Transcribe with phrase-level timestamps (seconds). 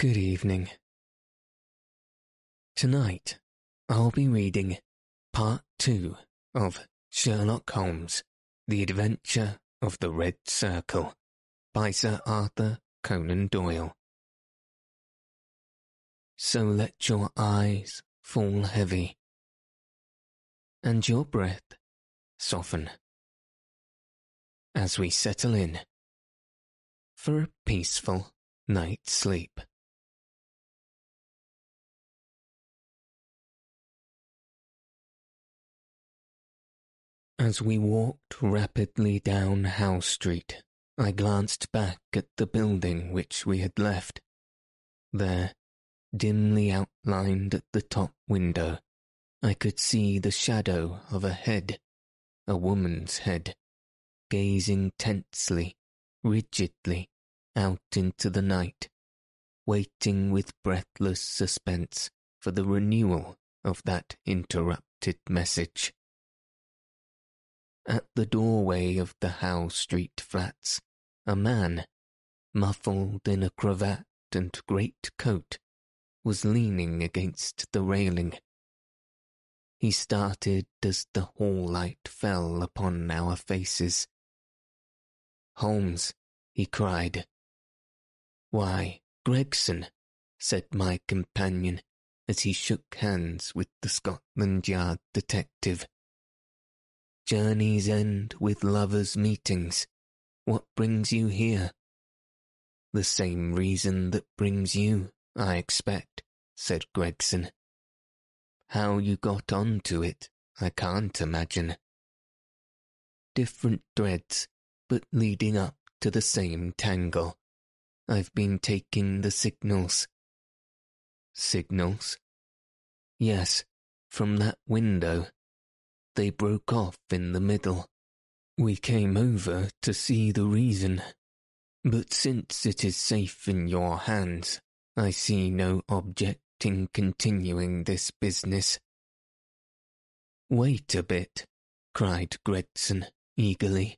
[0.00, 0.70] Good evening.
[2.74, 3.38] Tonight,
[3.86, 4.78] I'll be reading
[5.34, 6.16] Part 2
[6.54, 8.24] of Sherlock Holmes
[8.66, 11.12] The Adventure of the Red Circle
[11.74, 13.94] by Sir Arthur Conan Doyle.
[16.38, 19.18] So let your eyes fall heavy
[20.82, 21.76] and your breath
[22.38, 22.88] soften
[24.74, 25.80] as we settle in
[27.14, 28.30] for a peaceful
[28.66, 29.60] night's sleep.
[37.40, 40.62] As we walked rapidly down Howe Street,
[40.98, 44.20] I glanced back at the building which we had left.
[45.10, 45.54] There,
[46.14, 48.80] dimly outlined at the top window,
[49.42, 51.80] I could see the shadow of a head,
[52.46, 53.56] a woman's head,
[54.28, 55.78] gazing tensely,
[56.22, 57.08] rigidly,
[57.56, 58.90] out into the night,
[59.64, 65.94] waiting with breathless suspense for the renewal of that interrupted message.
[67.90, 70.80] At the doorway of the Howe Street flats,
[71.26, 71.86] a man,
[72.54, 75.58] muffled in a cravat and great coat,
[76.22, 78.34] was leaning against the railing.
[79.80, 84.06] He started as the hall light fell upon our faces.
[85.56, 86.14] Holmes,
[86.52, 87.26] he cried.
[88.52, 89.88] Why, Gregson,
[90.38, 91.80] said my companion
[92.28, 95.88] as he shook hands with the Scotland Yard detective.
[97.30, 99.86] Journeys end with lovers' meetings.
[100.46, 101.70] What brings you here?
[102.92, 106.24] The same reason that brings you, I expect,
[106.56, 107.52] said Gregson.
[108.70, 110.28] How you got on to it,
[110.60, 111.76] I can't imagine.
[113.36, 114.48] Different threads,
[114.88, 117.38] but leading up to the same tangle.
[118.08, 120.08] I've been taking the signals.
[121.32, 122.18] Signals?
[123.20, 123.64] Yes,
[124.08, 125.28] from that window
[126.16, 127.86] they broke off in the middle.
[128.58, 131.02] We came over to see the reason,
[131.84, 134.60] but since it is safe in your hands,
[134.96, 138.78] I see no object in continuing this business.
[140.50, 141.44] Wait a bit,
[141.94, 143.06] cried Gregson
[143.36, 143.96] eagerly.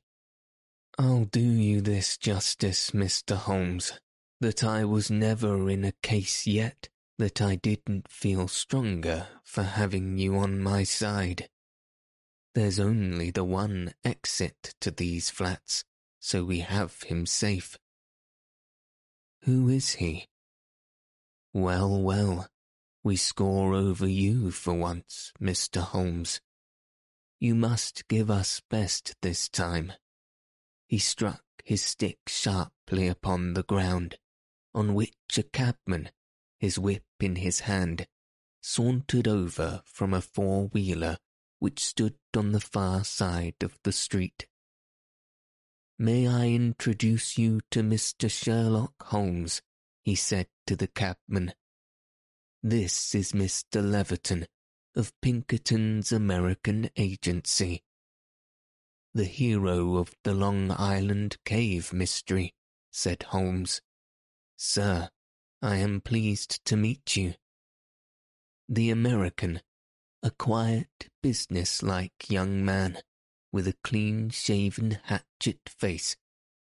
[0.97, 3.35] I'll do you this justice, Mr.
[3.35, 3.99] Holmes,
[4.39, 10.17] that I was never in a case yet that I didn't feel stronger for having
[10.17, 11.49] you on my side.
[12.55, 15.85] There's only the one exit to these flats,
[16.19, 17.79] so we have him safe.
[19.43, 20.27] Who is he?
[21.51, 22.47] Well, well,
[23.03, 25.81] we score over you for once, Mr.
[25.81, 26.41] Holmes.
[27.39, 29.93] You must give us best this time.
[30.87, 34.17] He struck his stick sharply upon the ground,
[34.75, 36.11] on which a cabman,
[36.59, 38.05] his whip in his hand,
[38.61, 41.17] sauntered over from a four-wheeler
[41.63, 44.47] which stood on the far side of the street.
[45.97, 48.29] May I introduce you to Mr.
[48.29, 49.61] Sherlock Holmes,
[50.03, 51.53] he said to the cabman.
[52.61, 53.81] This is Mr.
[53.81, 54.45] Leverton
[54.93, 57.81] of Pinkerton's American Agency.
[59.13, 62.53] The hero of the Long Island Cave mystery,
[62.91, 63.81] said Holmes.
[64.57, 65.09] Sir,
[65.61, 67.35] I am pleased to meet you.
[68.67, 69.61] The American
[70.23, 70.87] a quiet,
[71.21, 72.97] business-like young man
[73.51, 76.15] with a clean-shaven hatchet face,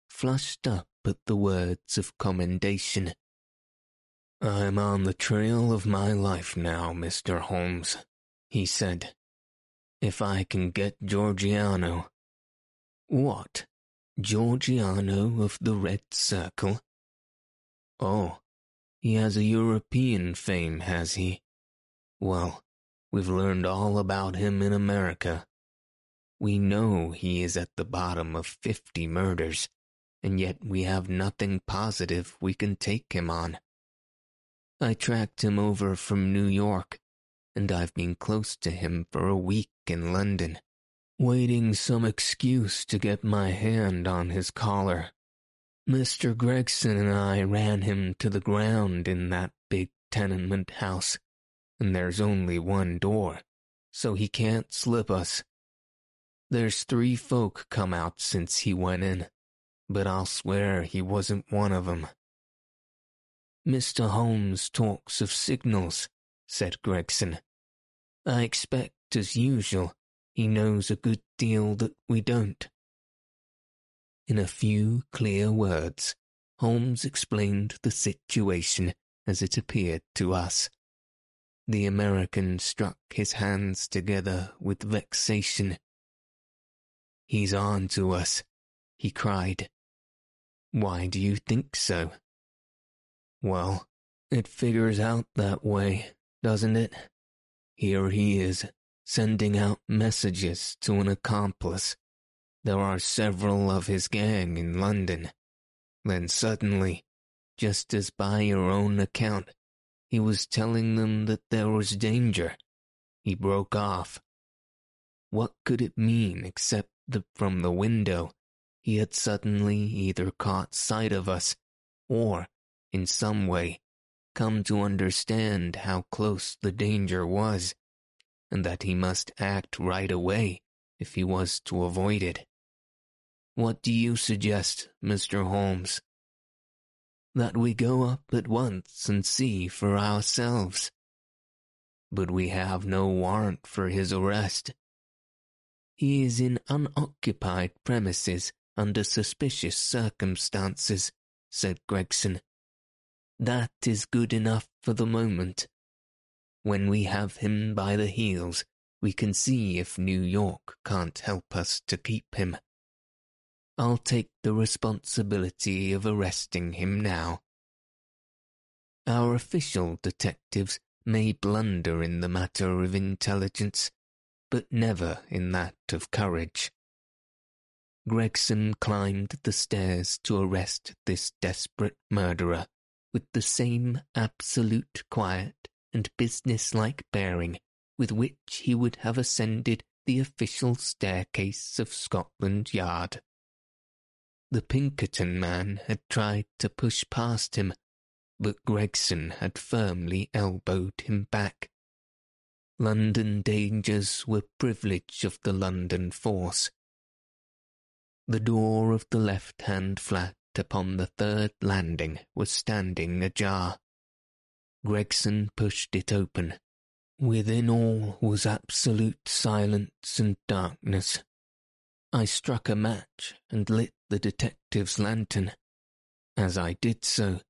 [0.09, 3.13] flushed up at the words of commendation.
[4.39, 7.39] I'm on the trail of my life now, Mr.
[7.39, 7.97] Holmes,
[8.49, 9.15] he said.
[10.01, 12.05] If I can get Georgiano.
[13.07, 13.65] What?
[14.21, 16.79] Georgiano of the Red Circle?
[17.99, 18.37] Oh,
[19.01, 21.41] he has a European fame, has he?
[22.19, 22.63] Well,
[23.11, 25.45] We've learned all about him in America.
[26.39, 29.69] We know he is at the bottom of fifty murders,
[30.21, 33.59] and yet we have nothing positive we can take him on.
[34.79, 36.99] I tracked him over from New York,
[37.55, 40.59] and I've been close to him for a week in London.
[41.19, 45.09] waiting some excuse to get my hand on his collar.
[45.89, 46.35] Mr.
[46.37, 51.17] Gregson and I ran him to the ground in that big tenement house,
[51.79, 53.41] and there's only one door,
[53.91, 55.43] so he can't slip us.
[56.49, 59.27] There's three folk come out since he went in,
[59.89, 62.07] but I'll swear he wasn't one of 'em.
[63.67, 64.09] Mr.
[64.09, 66.07] Holmes talks of signals,
[66.47, 67.39] said Gregson.
[68.25, 69.93] I expect, as usual,
[70.33, 72.69] he knows a good deal that we don't.
[74.27, 76.15] In a few clear words,
[76.59, 78.93] Holmes explained the situation
[79.25, 80.69] as it appeared to us.
[81.69, 85.77] The American struck his hands together with vexation.
[87.25, 88.43] He's on to us,
[88.97, 89.69] he cried.
[90.71, 92.11] Why do you think so?
[93.41, 93.85] Well,
[94.31, 96.11] it figures out that way,
[96.41, 96.93] doesn't it?
[97.75, 98.65] Here he is,
[99.05, 101.97] sending out messages to an accomplice.
[102.63, 105.31] There are several of his gang in London.
[106.05, 107.03] Then suddenly,
[107.57, 109.49] just as by your own account,
[110.09, 112.55] he was telling them that there was danger.
[113.23, 114.21] He broke off.
[115.29, 118.31] What could it mean except that from the window
[118.81, 121.55] he had suddenly either caught sight of us
[122.07, 122.47] or,
[122.93, 123.81] in some way,
[124.33, 127.75] come to understand how close the danger was,
[128.49, 130.61] and that he must act right away
[130.99, 132.45] if he was to avoid it.
[133.55, 135.45] What do you suggest, Mr.
[135.45, 136.01] Holmes?
[137.37, 140.91] That we go up at once and see for ourselves.
[142.11, 144.73] But we have no warrant for his arrest.
[145.95, 151.11] He is in unoccupied premises under suspicious circumstances,
[151.49, 152.41] said Gregson.
[153.39, 155.67] That is good enough for the moment.
[156.63, 158.65] When we have him by the heels,
[159.01, 162.57] we can see if New York can't help us to keep him.
[163.77, 167.41] I'll take the responsibility of arresting him now.
[169.05, 173.91] Our official detectives may blunder in the matter of intelligence,
[174.49, 176.71] but never in that of courage.
[178.07, 182.65] Gregson climbed the stairs to arrest this desperate murderer
[183.13, 187.59] with the same absolute quiet and businesslike bearing
[187.97, 193.21] with which he would have ascended the official staircase of Scotland Yard.
[194.49, 197.73] The Pinkerton man had tried to push past him,
[198.39, 201.69] but Gregson had firmly elbowed him back.
[202.79, 206.69] London dangers were privilege of the London force.
[208.27, 213.77] The door of the left-hand flat upon the third landing was standing ajar.
[214.85, 216.53] Gregson pushed it open.
[217.19, 221.23] Within all was absolute silence and darkness.
[222.13, 225.51] I struck a match and lit the detective's lantern.
[226.35, 227.41] As I did so,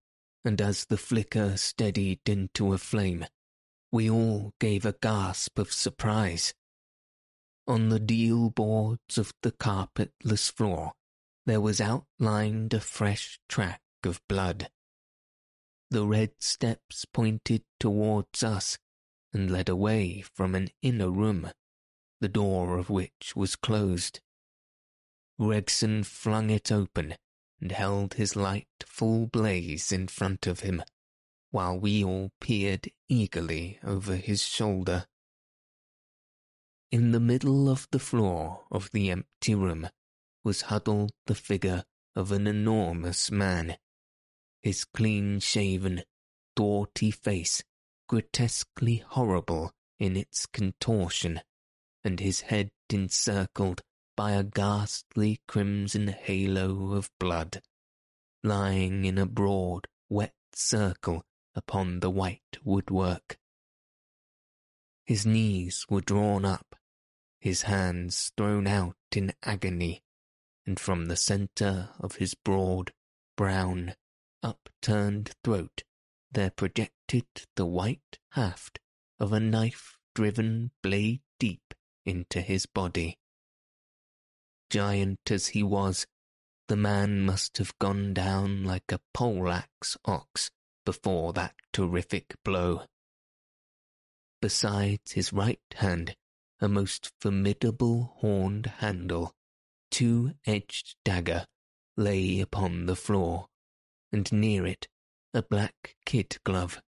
[0.45, 3.25] and as the flicker steadied into a flame,
[3.91, 6.53] we all gave a gasp of surprise.
[7.67, 10.93] On the deal boards of the carpetless floor,
[11.45, 14.69] there was outlined a fresh track of blood.
[15.89, 18.77] The red steps pointed towards us
[19.33, 21.51] and led away from an inner room,
[22.19, 24.21] the door of which was closed.
[25.39, 27.15] Gregson flung it open
[27.61, 30.83] and held his light full blaze in front of him,
[31.51, 35.05] while we all peered eagerly over his shoulder.
[36.91, 39.89] In the middle of the floor of the empty room
[40.43, 41.83] was huddled the figure
[42.15, 43.77] of an enormous man,
[44.61, 46.03] his clean-shaven,
[46.55, 47.63] doughty face
[48.07, 51.41] grotesquely horrible in its contortion,
[52.03, 53.81] and his head encircled
[54.17, 57.61] by a ghastly crimson halo of blood,
[58.43, 61.23] lying in a broad, wet circle
[61.55, 63.37] upon the white woodwork.
[65.05, 66.75] His knees were drawn up,
[67.39, 70.03] his hands thrown out in agony,
[70.65, 72.91] and from the centre of his broad,
[73.37, 73.95] brown,
[74.43, 75.83] upturned throat
[76.31, 78.79] there projected the white haft
[79.19, 81.73] of a knife driven blade deep
[82.05, 83.17] into his body.
[84.69, 86.05] Giant as he was,
[86.67, 90.51] the man must have gone down like a poleaxe ox
[90.85, 92.83] before that terrific blow.
[94.41, 96.15] Besides his right hand,
[96.59, 99.33] a most formidable horned handle,
[99.91, 101.45] two-edged dagger,
[101.95, 103.47] lay upon the floor,
[104.11, 104.87] and near it
[105.33, 106.81] a black kid glove.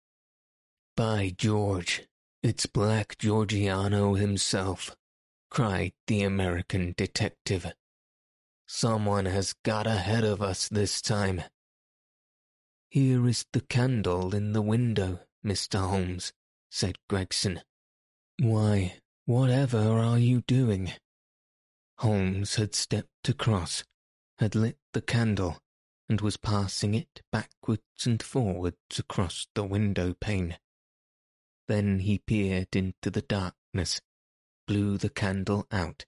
[0.97, 2.09] By George,
[2.43, 4.97] it's Black Georgiano himself,
[5.51, 7.73] cried the American detective.
[8.67, 11.43] Someone has got ahead of us this time.
[12.91, 15.81] Here is the candle in the window, Mr.
[15.81, 16.33] Holmes,
[16.71, 17.63] said Gregson.
[18.41, 20.93] Why, whatever are you doing?
[21.99, 23.85] Holmes had stepped across,
[24.39, 25.59] had lit the candle,
[26.09, 30.57] and was passing it backwards and forwards across the window pane.
[31.67, 34.01] Then he peered into the darkness,
[34.69, 36.07] blew the candle out,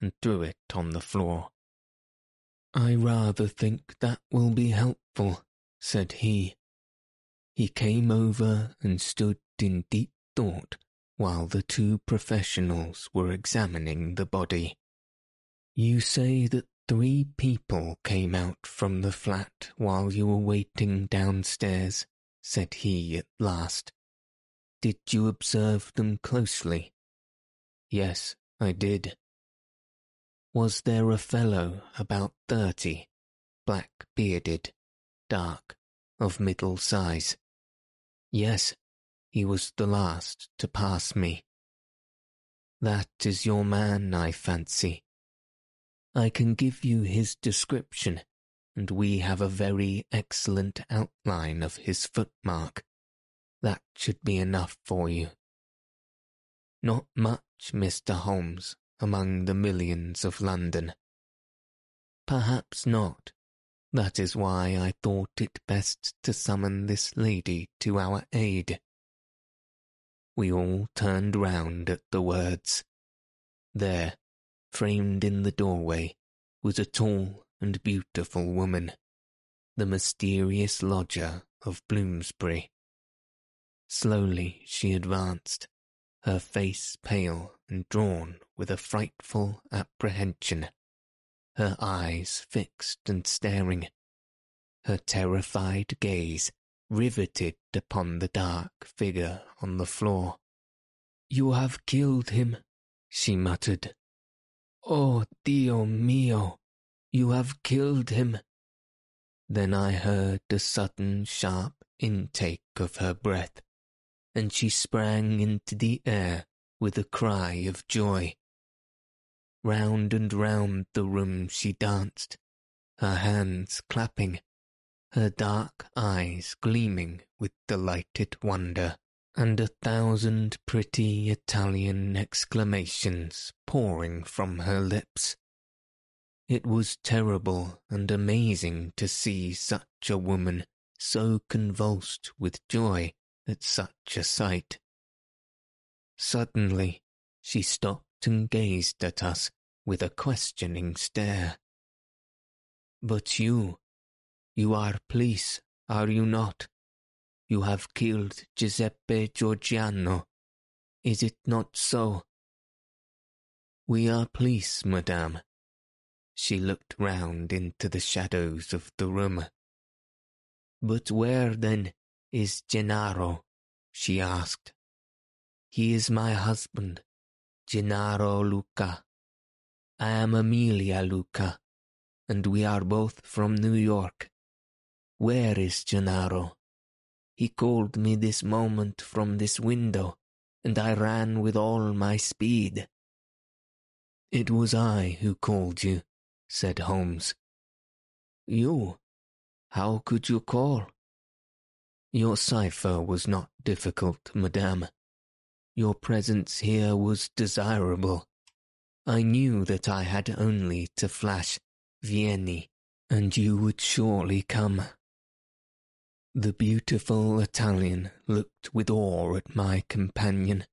[0.00, 1.48] and threw it on the floor.
[2.72, 5.42] I rather think that will be helpful,
[5.80, 6.54] said he.
[7.56, 10.76] He came over and stood in deep thought
[11.16, 14.76] while the two professionals were examining the body.
[15.74, 22.06] You say that three people came out from the flat while you were waiting downstairs,
[22.42, 23.92] said he at last.
[24.82, 26.93] Did you observe them closely?
[27.94, 29.16] Yes, I did.
[30.52, 33.06] Was there a fellow about thirty,
[33.68, 34.72] black bearded,
[35.28, 35.76] dark,
[36.18, 37.36] of middle size?
[38.32, 38.74] Yes,
[39.30, 41.44] he was the last to pass me.
[42.80, 45.04] That is your man, I fancy.
[46.16, 48.22] I can give you his description,
[48.74, 52.82] and we have a very excellent outline of his footmark.
[53.62, 55.28] That should be enough for you.
[56.84, 58.12] Not much, Mr.
[58.12, 60.92] Holmes, among the millions of London.
[62.26, 63.32] Perhaps not.
[63.94, 68.80] That is why I thought it best to summon this lady to our aid.
[70.36, 72.84] We all turned round at the words.
[73.74, 74.16] There,
[74.70, 76.16] framed in the doorway,
[76.62, 78.92] was a tall and beautiful woman,
[79.74, 82.70] the mysterious lodger of Bloomsbury.
[83.88, 85.66] Slowly she advanced,
[86.24, 90.68] her face pale and drawn with a frightful apprehension,
[91.56, 93.86] her eyes fixed and staring,
[94.86, 96.50] her terrified gaze
[96.88, 100.36] riveted upon the dark figure on the floor.
[101.28, 102.56] You have killed him,
[103.08, 103.94] she muttered.
[104.86, 106.58] Oh, Dio mio,
[107.12, 108.38] you have killed him.
[109.48, 113.60] Then I heard a sudden sharp intake of her breath,
[114.34, 116.46] and she sprang into the air
[116.80, 118.34] with a cry of joy.
[119.62, 122.36] Round and round the room she danced,
[122.98, 124.40] her hands clapping,
[125.12, 128.96] her dark eyes gleaming with delighted wonder,
[129.36, 135.36] and a thousand pretty Italian exclamations pouring from her lips.
[136.48, 140.64] It was terrible and amazing to see such a woman
[140.98, 143.14] so convulsed with joy
[143.46, 144.78] at such a sight.
[146.16, 147.02] Suddenly,
[147.42, 149.50] she stopped and gazed at us
[149.84, 151.56] with a questioning stare.
[153.02, 153.78] But you,
[154.56, 156.68] you are police, are you not?
[157.48, 160.24] You have killed Giuseppe Giorgiano.
[161.02, 162.22] Is it not so?
[163.86, 165.40] We are police, madame.
[166.34, 169.44] She looked round into the shadows of the room.
[170.80, 171.92] But where, then,
[172.34, 173.44] is Gennaro?
[173.92, 174.72] she asked.
[175.70, 177.00] He is my husband,
[177.68, 179.04] Gennaro Lucca.
[180.00, 181.60] I am Amelia Lucca,
[182.28, 184.30] and we are both from New York.
[185.18, 186.56] Where is Gennaro?
[187.36, 190.16] He called me this moment from this window,
[190.64, 192.88] and I ran with all my speed.
[194.32, 196.02] It was I who called you,
[196.48, 197.36] said Holmes.
[198.48, 198.98] You?
[199.70, 200.88] How could you call?
[202.14, 204.86] Your cipher was not difficult, madame.
[205.74, 208.24] Your presence here was desirable.
[209.04, 211.58] I knew that I had only to flash
[212.04, 212.70] Vieni,
[213.10, 214.82] and you would surely come.
[216.36, 220.66] The beautiful Italian looked with awe at my companion.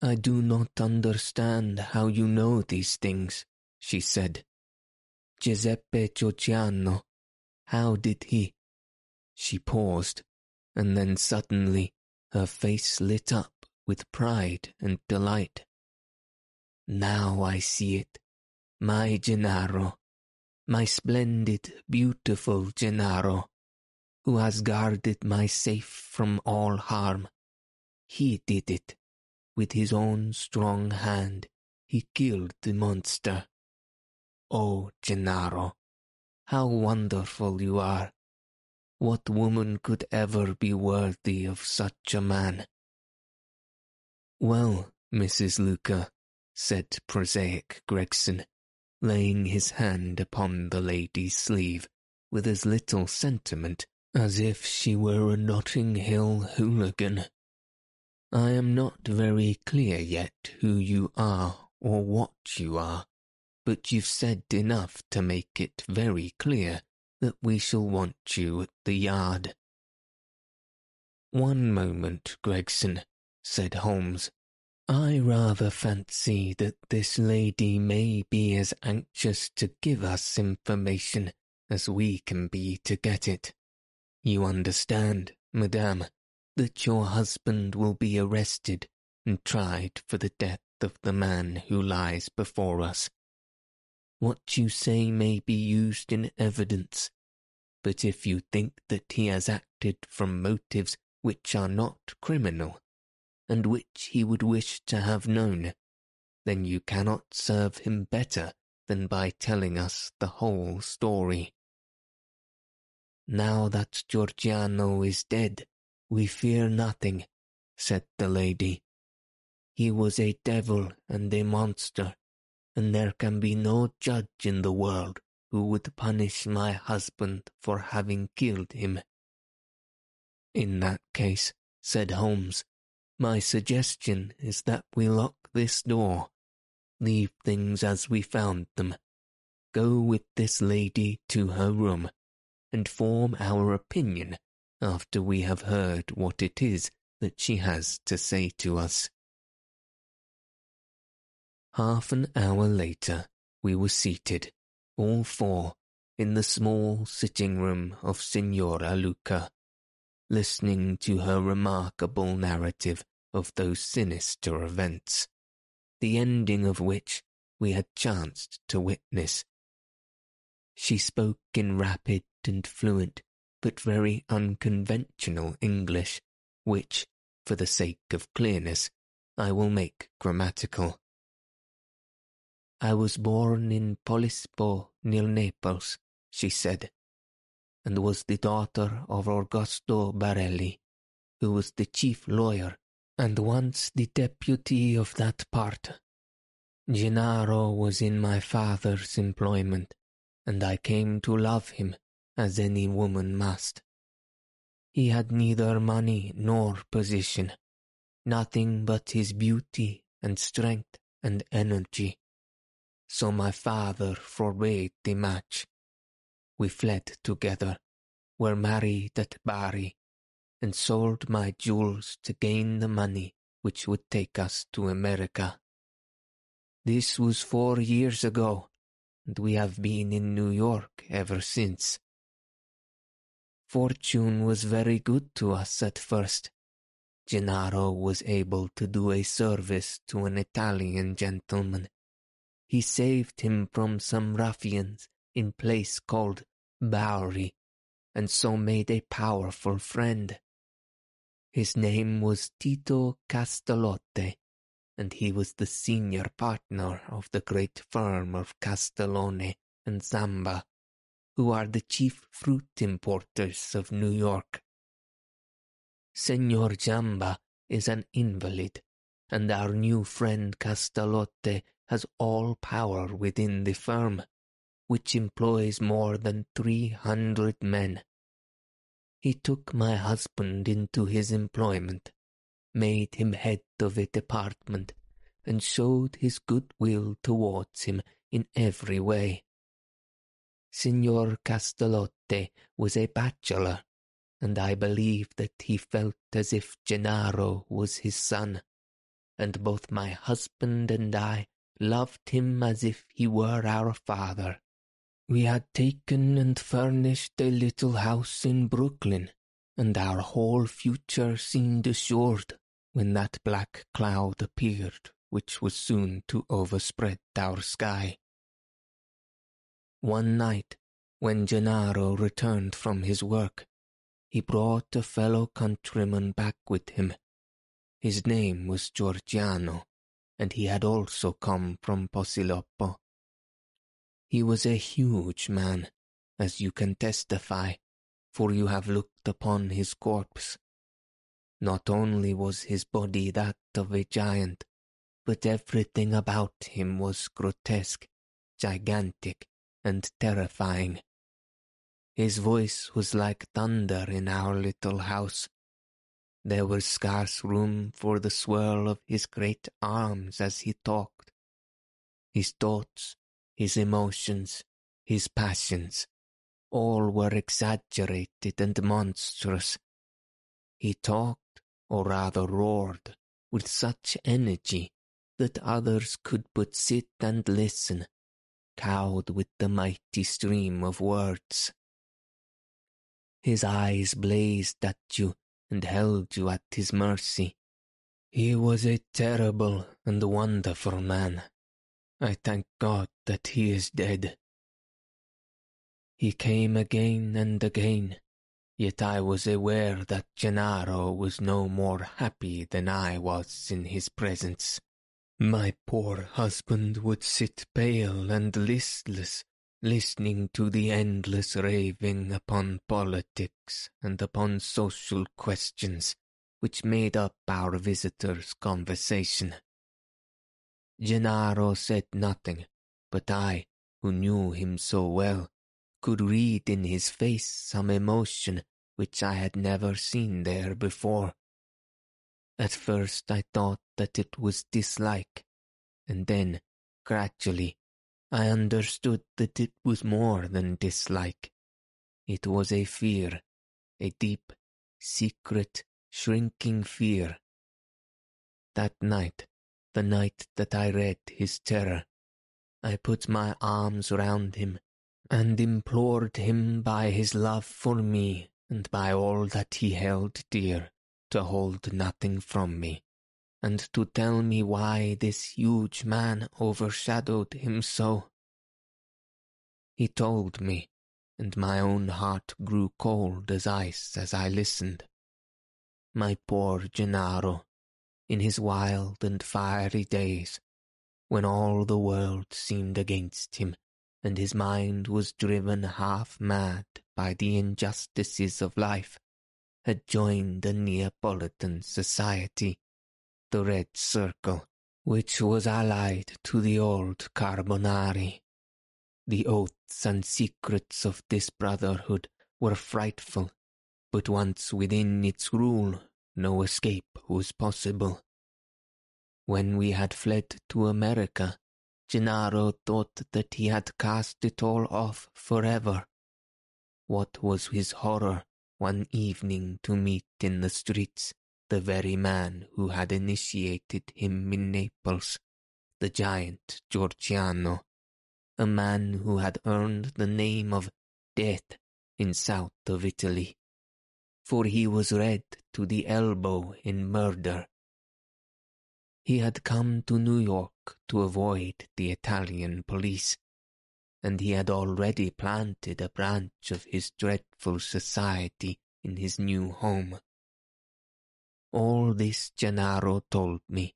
[0.00, 3.44] I do not understand how you know these things,
[3.78, 4.42] she said.
[5.38, 7.02] Giuseppe Georgiano,
[7.66, 8.54] how did he?
[9.44, 10.22] She paused,
[10.76, 11.92] and then suddenly
[12.30, 15.64] her face lit up with pride and delight.
[16.86, 18.20] Now I see it,
[18.80, 19.98] my Gennaro,
[20.68, 23.48] my splendid, beautiful Gennaro
[24.24, 27.26] who has guarded my safe from all harm.
[28.06, 28.94] He did it.
[29.56, 31.48] With his own strong hand,
[31.88, 33.46] he killed the monster.
[34.52, 35.72] Oh, Gennaro,
[36.44, 38.12] how wonderful you are.
[39.02, 42.68] What woman could ever be worthy of such a man?
[44.38, 45.58] Well, Mrs.
[45.58, 46.08] Lucca,
[46.54, 48.44] said prosaic Gregson,
[49.00, 51.88] laying his hand upon the lady's sleeve
[52.30, 57.24] with as little sentiment as if she were a Notting Hill hooligan.
[58.30, 63.06] I am not very clear yet who you are or what you are,
[63.66, 66.82] but you've said enough to make it very clear
[67.22, 69.54] that we shall want you at the yard.
[71.30, 73.02] One moment, Gregson,
[73.42, 74.30] said Holmes.
[74.88, 81.32] I rather fancy that this lady may be as anxious to give us information
[81.70, 83.54] as we can be to get it.
[84.24, 86.04] You understand, madame,
[86.56, 88.88] that your husband will be arrested
[89.24, 93.08] and tried for the death of the man who lies before us.
[94.22, 97.10] What you say may be used in evidence,
[97.82, 102.78] but if you think that he has acted from motives which are not criminal,
[103.48, 105.72] and which he would wish to have known,
[106.44, 108.52] then you cannot serve him better
[108.86, 111.52] than by telling us the whole story.
[113.26, 115.66] Now that Georgiano is dead,
[116.08, 117.24] we fear nothing,
[117.76, 118.84] said the lady.
[119.74, 122.14] He was a devil and a monster,
[122.74, 127.78] and there can be no judge in the world who would punish my husband for
[127.78, 129.00] having killed him.
[130.54, 131.52] In that case,
[131.82, 132.64] said Holmes,
[133.18, 136.28] my suggestion is that we lock this door,
[137.00, 138.94] leave things as we found them,
[139.72, 142.10] go with this lady to her room,
[142.72, 144.38] and form our opinion
[144.80, 149.10] after we have heard what it is that she has to say to us.
[151.76, 153.26] Half an hour later,
[153.62, 154.52] we were seated,
[154.98, 155.72] all four,
[156.18, 159.48] in the small sitting room of Signora Lucca,
[160.28, 163.02] listening to her remarkable narrative
[163.32, 165.28] of those sinister events,
[166.00, 167.22] the ending of which
[167.58, 169.44] we had chanced to witness.
[170.74, 173.22] She spoke in rapid and fluent,
[173.62, 176.20] but very unconventional English,
[176.64, 177.06] which,
[177.46, 178.90] for the sake of clearness,
[179.38, 180.98] I will make grammatical.
[182.84, 185.98] I was born in Posilippo, near Naples,
[186.32, 186.90] she said,
[187.84, 190.80] and was the daughter of Augusto Barelli,
[191.40, 192.76] who was the chief lawyer
[193.16, 196.00] and once the deputy of that part.
[196.90, 199.94] Gennaro was in my father's employment,
[200.44, 201.94] and I came to love him
[202.36, 203.80] as any woman must.
[204.90, 207.52] He had neither money nor position,
[208.26, 212.18] nothing but his beauty and strength and energy.
[213.14, 215.66] So my father forbade the match.
[216.56, 217.76] We fled together,
[218.38, 219.96] were married at Bari,
[220.62, 225.58] and sold my jewels to gain the money which would take us to America.
[226.86, 228.70] This was four years ago,
[229.26, 231.98] and we have been in New York ever since.
[233.68, 236.50] Fortune was very good to us at first.
[237.26, 241.88] Gennaro was able to do a service to an Italian gentleman.
[242.72, 246.44] He saved him from some ruffians in place called
[246.80, 247.52] Bowery,
[248.14, 250.38] and so made a powerful friend.
[251.50, 254.36] His name was Tito Castalotte,
[254.96, 260.62] and he was the senior partner of the great firm of Castalotte and Zamba
[261.36, 264.62] who are the chief fruit importers of New York.
[266.14, 267.36] Senor Zamba
[267.68, 268.80] is an invalid,
[269.28, 274.22] and our new friend Castalotte has all power within the firm,
[274.86, 278.02] which employs more than three hundred men.
[279.20, 282.10] He took my husband into his employment,
[282.74, 284.92] made him head of a department,
[285.44, 289.44] and showed his good will towards him in every way.
[290.70, 293.84] Signor Castalotte was a bachelor,
[294.40, 298.62] and I believe that he felt as if Gennaro was his son,
[299.38, 301.46] and both my husband and I
[301.82, 304.60] loved him as if he were our father.
[305.28, 309.30] We had taken and furnished a little house in Brooklyn,
[309.76, 312.54] and our whole future seemed assured
[312.92, 318.18] when that black cloud appeared which was soon to overspread our sky.
[320.02, 320.76] One night,
[321.20, 323.64] when Gennaro returned from his work,
[324.28, 327.14] he brought a fellow countryman back with him.
[327.98, 329.84] His name was Georgiano,
[330.38, 332.96] and he had also come from Posilippo.
[334.28, 335.88] He was a huge man,
[336.38, 337.74] as you can testify,
[338.32, 340.56] for you have looked upon his corpse.
[341.60, 344.64] Not only was his body that of a giant,
[345.24, 348.06] but everything about him was grotesque,
[348.58, 349.46] gigantic,
[349.84, 351.00] and terrifying.
[352.14, 355.48] His voice was like thunder in our little house.
[356.44, 361.30] There was scarce room for the swirl of his great arms as he talked.
[362.32, 363.16] His thoughts,
[363.54, 364.64] his emotions,
[365.04, 366.08] his passions,
[366.70, 369.78] all were exaggerated and monstrous.
[370.78, 373.14] He talked, or rather roared,
[373.52, 374.90] with such energy
[375.38, 378.06] that others could but sit and listen,
[378.76, 381.72] cowed with the mighty stream of words.
[383.42, 385.34] His eyes blazed at you
[385.72, 387.56] and held you at his mercy.
[388.30, 391.42] He was a terrible and wonderful man.
[392.20, 394.36] I thank God that he is dead.
[396.18, 398.16] He came again and again,
[398.76, 404.10] yet I was aware that Gennaro was no more happy than I was in his
[404.10, 404.78] presence.
[405.40, 409.42] My poor husband would sit pale and listless,
[409.84, 416.14] listening to the endless raving upon politics and upon social questions
[416.60, 419.52] which made up our visitor's conversation.
[421.00, 422.64] Gennaro said nothing,
[423.10, 423.66] but I,
[424.00, 425.48] who knew him so well,
[426.00, 428.62] could read in his face some emotion
[428.94, 431.34] which I had never seen there before.
[432.56, 435.44] At first I thought that it was dislike,
[436.06, 436.60] and then,
[437.04, 437.76] gradually,
[438.34, 441.52] I understood that it was more than dislike.
[442.26, 443.42] It was a fear,
[444.00, 444.54] a deep,
[444.98, 447.36] secret, shrinking fear.
[448.74, 449.46] That night,
[449.92, 452.04] the night that I read his terror,
[452.82, 454.78] I put my arms round him
[455.30, 460.90] and implored him by his love for me and by all that he held dear
[461.32, 463.02] to hold nothing from me,
[463.62, 468.28] and to tell me why this huge man overshadowed him so.
[469.94, 470.88] He told me,
[471.38, 475.04] and my own heart grew cold as ice as I listened.
[476.14, 477.64] My poor Gennaro,
[478.28, 480.60] in his wild and fiery days,
[481.28, 483.76] when all the world seemed against him,
[484.24, 486.84] and his mind was driven half mad
[487.16, 489.18] by the injustices of life,
[489.84, 492.78] had joined a Neapolitan society,
[493.52, 494.66] the Red Circle,
[495.04, 498.40] which was allied to the old Carbonari.
[499.26, 503.50] The oaths and secrets of this brotherhood were frightful,
[504.10, 506.00] but once within its rule,
[506.34, 508.22] no escape was possible.
[509.44, 511.58] When we had fled to America,
[512.08, 516.06] Gennaro thought that he had cast it all off forever.
[517.06, 518.44] What was his horror
[518.78, 521.34] one evening to meet in the streets
[521.72, 525.38] the very man who had initiated him in Naples,
[526.00, 527.80] the giant Giorgiano,
[528.58, 530.90] a man who had earned the name of
[531.34, 531.78] Death
[532.18, 533.56] in south of Italy,
[534.44, 537.66] for he was red to the elbow in murder
[539.24, 543.38] he had come to New York to avoid the Italian police,
[544.22, 550.18] and he had already planted a branch of his dreadful society in his new home.
[551.72, 553.94] All this Gennaro told me,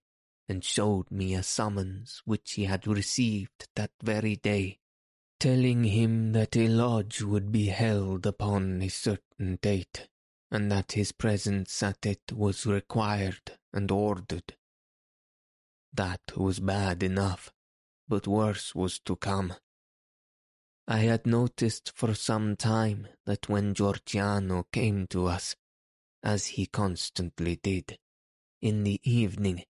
[0.48, 4.78] and showed me a summons which he had received that very day,
[5.38, 10.08] telling him that a lodge would be held upon a certain date,
[10.50, 14.56] and that his presence at it was required and ordered.
[15.92, 17.52] That was bad enough,
[18.08, 19.54] but worse was to come.
[20.88, 25.56] I had noticed for some time that when Giorgiano came to us,
[26.26, 27.96] as he constantly did,
[28.60, 29.62] in the evening,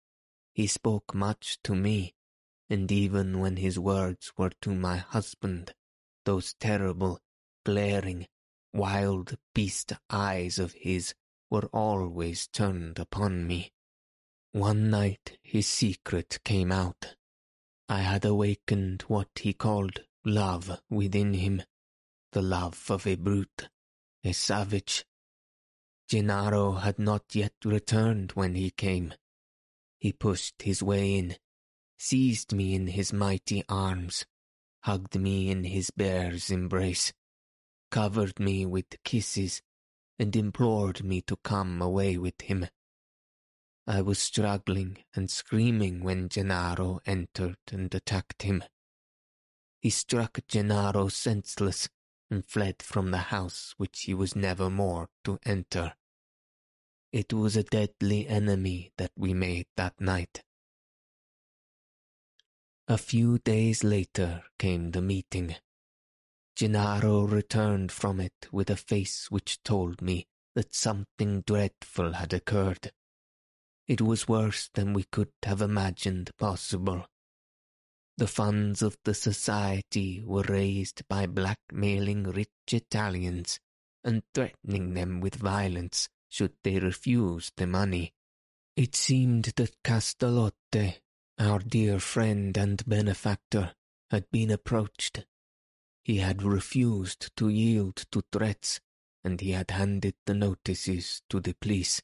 [0.55, 2.15] he spoke much to me,
[2.71, 5.75] and even when his words were to my husband,
[6.25, 7.21] those terrible,
[7.67, 8.27] glaring,
[8.73, 11.13] wild beast eyes of his
[11.51, 13.71] were always turned upon me.
[14.53, 17.17] One night his secret came out.
[17.87, 21.63] I had awakened what he called love within him,
[22.33, 23.69] the love of a brute,
[24.25, 25.05] a savage.
[26.09, 29.15] Gennaro had not yet returned when he came.
[29.99, 31.37] He pushed his way in,
[31.99, 34.25] seized me in his mighty arms,
[34.83, 37.13] hugged me in his bear's embrace,
[37.91, 39.63] covered me with kisses,
[40.19, 42.67] and implored me to come away with him.
[43.87, 48.65] I was struggling and screaming when Gennaro entered and attacked him.
[49.81, 51.89] He struck Gennaro senseless
[52.31, 55.95] and fled from the house which he was never more to enter.
[57.13, 60.43] It was a deadly enemy that we made that night.
[62.89, 65.57] A few days later came the meeting.
[66.55, 72.93] Gennaro returned from it with a face which told me that something dreadful had occurred.
[73.87, 77.07] It was worse than we could have imagined possible.
[78.19, 83.61] The funds of the society were raised by blackmailing rich Italians
[84.03, 88.15] and threatening them with violence should they refuse the money.
[88.75, 91.01] It seemed that Castalotte,
[91.39, 93.75] our dear friend and benefactor,
[94.11, 95.27] had been approached.
[96.03, 98.81] He had refused to yield to threats,
[99.25, 102.01] and he had handed the notices to the police.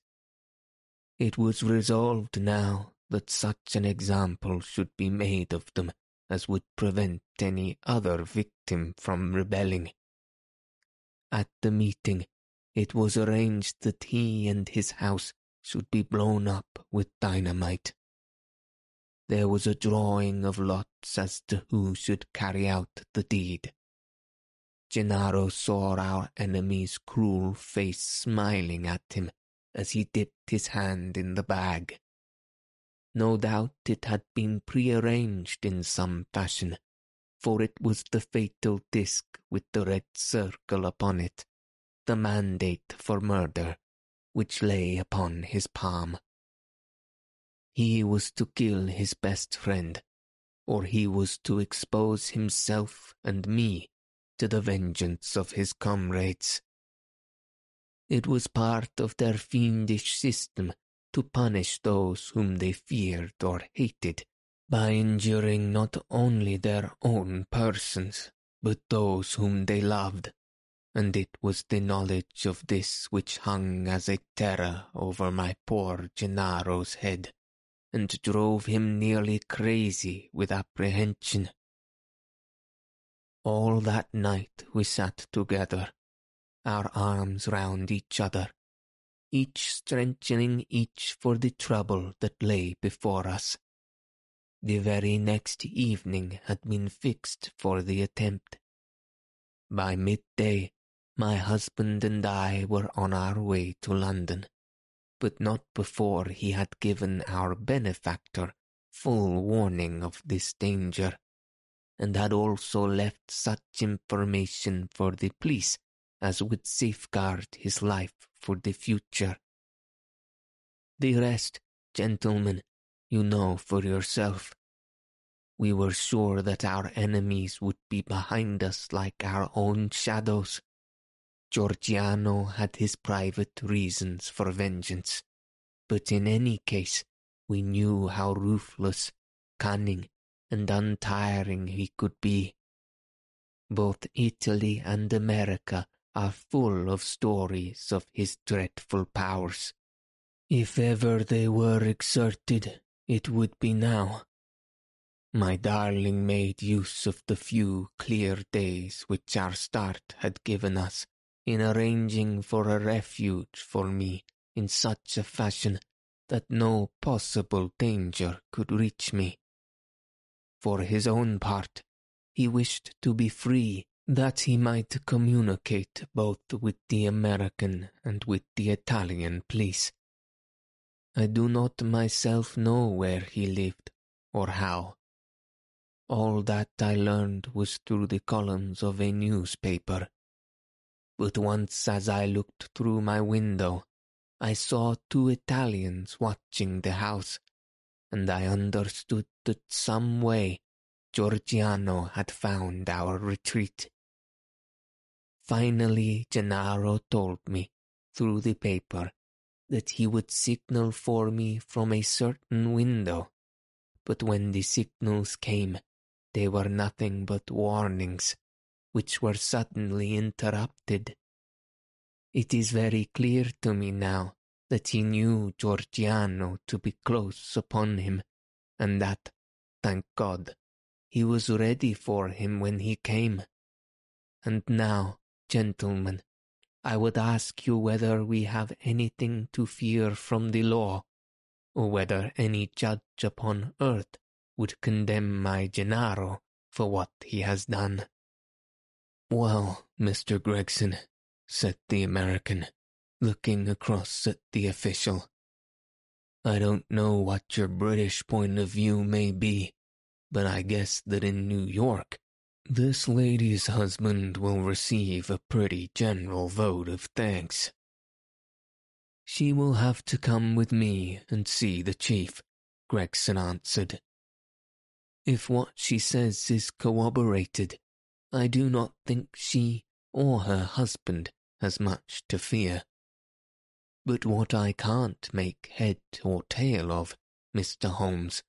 [1.19, 5.91] It was resolved now that such an example should be made of them
[6.33, 9.91] as would prevent any other victim from rebelling.
[11.31, 12.25] At the meeting,
[12.75, 17.93] it was arranged that he and his house should be blown up with dynamite.
[19.29, 23.75] There was a drawing of lots as to who should carry out the deed.
[24.89, 29.31] Gennaro saw our enemy's cruel face smiling at him
[29.75, 31.99] as he dipped his hand in the bag.
[33.15, 36.79] No doubt it had been prearranged in some fashion,
[37.39, 41.45] for it was the fatal disc with the red circle upon it,
[42.07, 43.77] the mandate for murder,
[44.33, 46.19] which lay upon his palm.
[47.75, 50.03] He was to kill his best friend,
[50.67, 53.91] or he was to expose himself and me
[54.39, 56.63] to the vengeance of his comrades.
[58.09, 60.73] It was part of their fiendish system
[61.13, 64.25] to punish those whom they feared or hated
[64.69, 68.31] by injuring not only their own persons,
[68.63, 70.33] but those whom they loved,
[70.95, 76.09] and it was the knowledge of this which hung as a terror over my poor
[76.17, 77.33] Gennaro's head
[77.93, 81.51] and drove him nearly crazy with apprehension.
[83.45, 85.91] All that night we sat together,
[86.65, 88.49] our arms round each other,
[89.33, 93.57] each strengthening each for the trouble that lay before us.
[94.63, 98.59] The very next evening had been fixed for the attempt.
[99.71, 100.73] By midday,
[101.17, 104.47] my husband and I were on our way to London
[105.23, 108.53] but not before he had given our benefactor
[108.91, 111.17] full warning of this danger,
[111.97, 115.79] and had also left such information for the police
[116.21, 119.37] as would safeguard his life for the future.
[120.99, 121.61] The rest,
[121.95, 122.63] gentlemen,
[123.09, 124.55] you know for yourself.
[125.57, 130.61] We were sure that our enemies would be behind us like our own shadows,
[131.53, 135.23] Giorgiano had his private reasons for vengeance,
[135.87, 137.05] but in any case
[137.47, 139.13] we knew how ruthless,
[139.59, 140.09] cunning,
[140.51, 142.55] and untiring he could be.
[143.69, 149.73] Both Italy and America are full of stories of his dreadful powers.
[150.51, 154.23] If ever they were exerted, it would be now.
[155.33, 161.07] My darling made use of the few clear days which our start had given us
[161.47, 165.81] in arranging for a refuge for me in such a fashion
[166.29, 169.39] that no possible danger could reach me.
[170.61, 171.83] For his own part,
[172.35, 178.43] he wished to be free that he might communicate both with the American and with
[178.57, 179.93] the Italian police.
[181.17, 183.91] I do not myself know where he lived
[184.33, 184.97] or how.
[186.09, 190.09] All that I learned was through the columns of a newspaper
[191.23, 193.85] but once as I looked through my window,
[194.41, 197.39] I saw two Italians watching the house,
[198.11, 200.59] and I understood that some way
[201.13, 203.89] Giorgiano had found our retreat.
[205.43, 207.71] Finally, Gennaro told me,
[208.15, 209.11] through the paper,
[209.69, 213.31] that he would signal for me from a certain window,
[214.05, 215.79] but when the signals came,
[216.35, 218.37] they were nothing but warnings
[218.93, 221.17] which were suddenly interrupted.
[222.33, 224.35] It is very clear to me now
[224.71, 228.23] that he knew Giorgiano to be close upon him,
[228.79, 229.31] and that,
[229.83, 230.55] thank God,
[231.09, 233.43] he was ready for him when he came.
[234.45, 235.19] And now,
[235.53, 236.23] gentlemen,
[236.83, 241.05] I would ask you whether we have anything to fear from the law,
[241.75, 244.17] or whether any judge upon earth
[244.57, 248.07] would condemn my Gennaro for what he has done.
[249.31, 250.43] Well, Mr.
[250.43, 250.97] Gregson,
[251.47, 252.69] said the American,
[253.21, 255.29] looking across at the official.
[256.47, 259.75] I don't know what your British point of view may be,
[260.31, 262.19] but I guess that in New York,
[262.69, 267.73] this lady's husband will receive a pretty general vote of thanks.
[269.25, 272.43] She will have to come with me and see the chief,
[272.89, 274.01] Gregson answered.
[275.25, 277.79] If what she says is corroborated,
[278.33, 282.83] I do not think she or her husband has much to fear.
[284.05, 287.17] But what I can't make head or tail of,
[287.57, 287.89] Mr.
[287.89, 288.43] Holmes,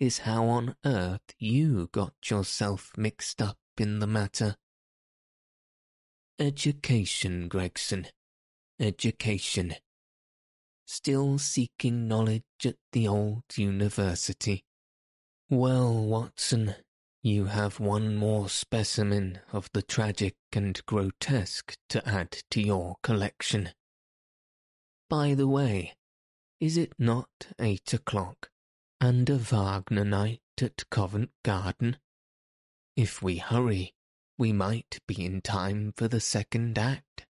[0.00, 4.56] is how on earth you got yourself mixed up in the matter.
[6.38, 8.06] Education, Gregson.
[8.80, 9.74] Education.
[10.86, 14.64] Still seeking knowledge at the old university.
[15.50, 16.76] Well, Watson,
[17.22, 23.70] you have one more specimen of the tragic and grotesque to add to your collection.
[25.10, 25.92] By the way,
[26.58, 27.28] is it not
[27.60, 28.48] eight o'clock?
[29.00, 31.96] And a Wagner night at Covent Garden.
[32.96, 33.94] If we hurry,
[34.36, 37.26] we might be in time for the second act.